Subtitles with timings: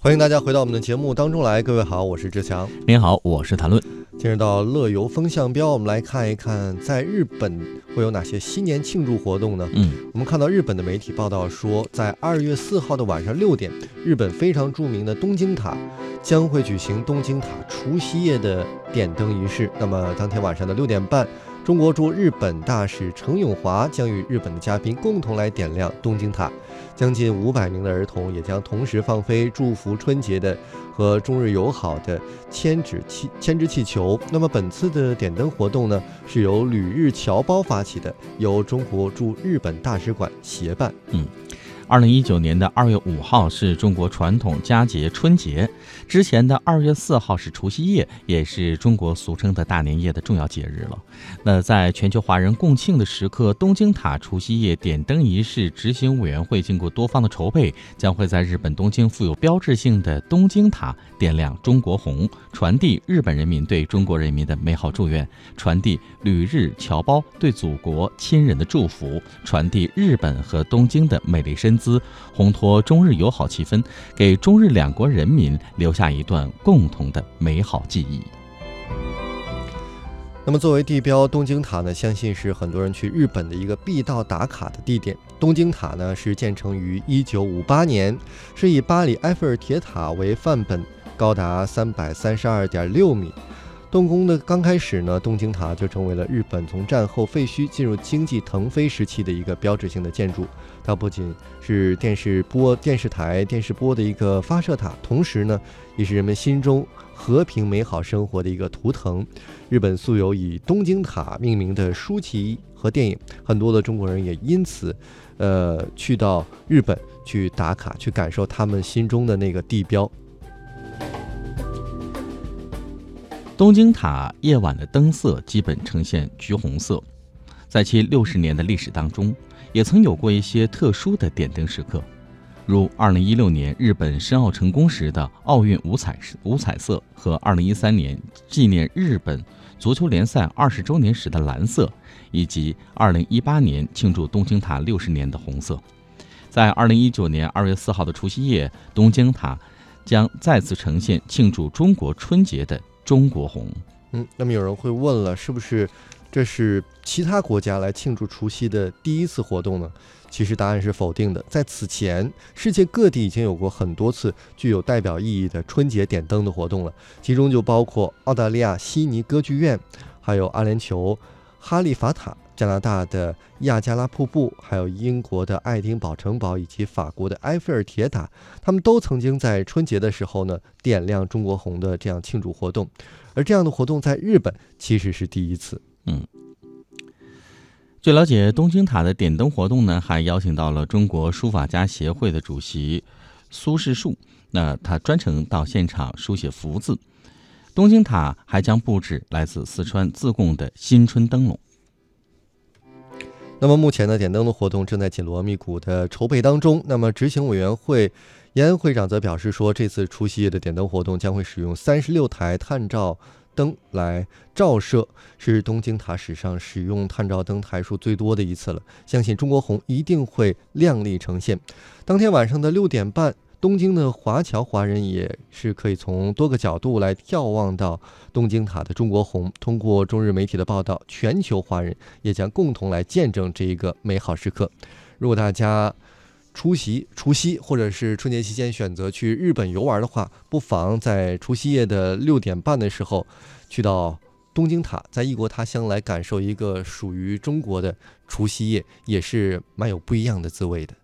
[0.00, 2.68] 欢迎大家回到我们的节目当中来，各位好，我是志强。
[2.86, 3.82] 您好，我是谭论。
[4.16, 7.60] 进入到乐游风向标，我们来看一看，在日本
[7.94, 9.68] 会有哪些新年庆祝活动呢？
[9.74, 13.72] 嗯，我们看到日本的媒体报道说，在二月四号的晚上六点，
[14.04, 15.76] 日本非常著名的东京塔
[16.22, 19.68] 将会举行东京塔除夕夜的点灯仪式。
[19.80, 21.26] 那么当天晚上的六点半。
[21.64, 26.52] 中国驻日本大使程永华将与日本的嘉宾共同来点亮东京塔，
[26.94, 30.54] 将近五百名的儿童也将同时放飞祝福春节的
[30.92, 34.20] 和中日友好的千纸气千纸气球。
[34.30, 40.92] 那么本次的点灯活动呢，是由旅日侨胞发起的，由中国驻日本大使馆协办。
[41.12, 41.26] 嗯。
[41.86, 45.68] 二零一九年的二月五号是中国传统佳节春节，
[46.08, 50.98] 之前的二月四号是除夕夜，也是中国俗称的大年夜的重要节日了。
[51.42, 71.73] 那在全球华人共庆的时刻，东京塔除夕夜点灯仪式执行委员会经过多方的筹备，将会在日本东京富有标志性的东京塔点亮中国红，传递日本人民对中国人民的美好祝愿，传递旅日侨胞对祖国亲人的祝福，传递日本和东京的美丽身。
[71.76, 72.00] 资
[72.36, 73.82] 烘托中日友好气氛，
[74.14, 78.22] 给中日两国人民留下一段共同的美好记忆。
[80.46, 85.16] 那么，作为地标，东京塔呢，相信是很多人去日本的一个必到打卡的地点。
[85.40, 88.18] 东京塔呢，是建成于1958年，
[88.54, 90.84] 是以巴黎埃菲尔铁塔为范本，
[91.16, 93.32] 高达332.6米。
[93.94, 100.44] 动工的刚开始呢，东京塔就成为了日本从战后废墟进入经济腾飞时期的一个标志性的建筑。
[100.82, 105.60] 它不仅是电视播电视台电视播的一个发射塔，同时呢，
[105.96, 106.84] 也是人们心中
[107.14, 109.24] 和平美好生活的一个图腾。
[109.68, 114.92] 日本素有以东京塔命名的书籍和电影，很多的中国人也因此，
[115.36, 120.10] 呃，去到日本去打卡，去感受他们心中的那个地标。
[123.56, 127.00] 东京塔夜晚的灯色基本呈现橘红色，
[127.68, 129.32] 在其六十年的历史当中，
[129.72, 132.02] 也曾有过一些特殊的点灯时刻，
[132.66, 139.40] 如二零一六年日本申奥成功时的奥运五彩五彩色，和二零一三年纪念日本
[139.78, 141.88] 足球联赛二十周年时的蓝色，
[142.32, 145.80] 以及二零一八年庆祝东京塔六十年的红色。
[146.50, 149.56] 在二零一九年二月四号的除夕夜，东京塔
[150.04, 152.80] 将再次呈现庆祝中国春节的。
[153.04, 153.66] 中国红，
[154.12, 155.88] 嗯，那么有人会问了，是不是
[156.32, 159.92] 这是其他国家来庆祝除夕的第一次活动呢？
[160.30, 161.44] 其实答案是否定的。
[161.48, 166.92] 在此前，世界各地已经有过很多次具有代表意义的春节点灯的活动了，
[167.22, 169.78] 其中就包括澳大利亚悉尼歌剧院，
[170.20, 171.16] 还有阿联酋
[171.60, 172.36] 哈利法塔。
[172.56, 178.30] 加拿大的亚加拉瀑布，还有英国的爱丁堡城堡以及法国的埃菲尔铁塔，
[178.62, 182.88] 他们都曾经在春节的时候呢点亮中国红的这样庆祝活动。
[183.34, 185.82] 而这样的活动在日本其实是第一次。
[186.06, 186.24] 嗯，
[188.00, 193.02] 据了解，东京塔的点灯活动呢，还邀请到了中国书法家协会的主席
[193.50, 194.16] 苏世树，
[194.52, 196.96] 那他专程到现场书写福字。
[197.74, 201.58] 东京塔还将布置来自四川自贡的新春灯笼。
[203.64, 206.84] 那么目前呢，点灯的活动正在紧锣密鼓的筹备当中。
[206.86, 208.12] 那么执行委员会
[208.52, 213.18] 延安会长则表示说，这次除夕夜的点灯活动将会使用三十六台探照
[213.54, 215.08] 灯来照射，
[215.38, 218.82] 是东京塔史上使用探照灯台数最多的一次了。
[219.06, 221.58] 相信中国红一定会亮丽呈现。
[222.04, 223.34] 当天晚上的六点半。
[223.64, 227.98] 东京的华侨华人也是可以从多个角度来眺望到
[228.30, 229.50] 东京塔的中国红。
[229.58, 234.70] 通过中日媒体的报道，全球华人也将共同来见证这一个美好时刻。
[235.16, 235.90] 如果大家
[236.52, 243.26] 出席除夕或者是春节期间选择去日本游玩的话，不妨在除夕夜的六点半的时候
[243.70, 244.20] 去到
[244.52, 247.96] 东京塔，在异国他乡来感受一个属于中国的
[248.28, 250.94] 除夕夜，也是蛮有不一样的滋味的。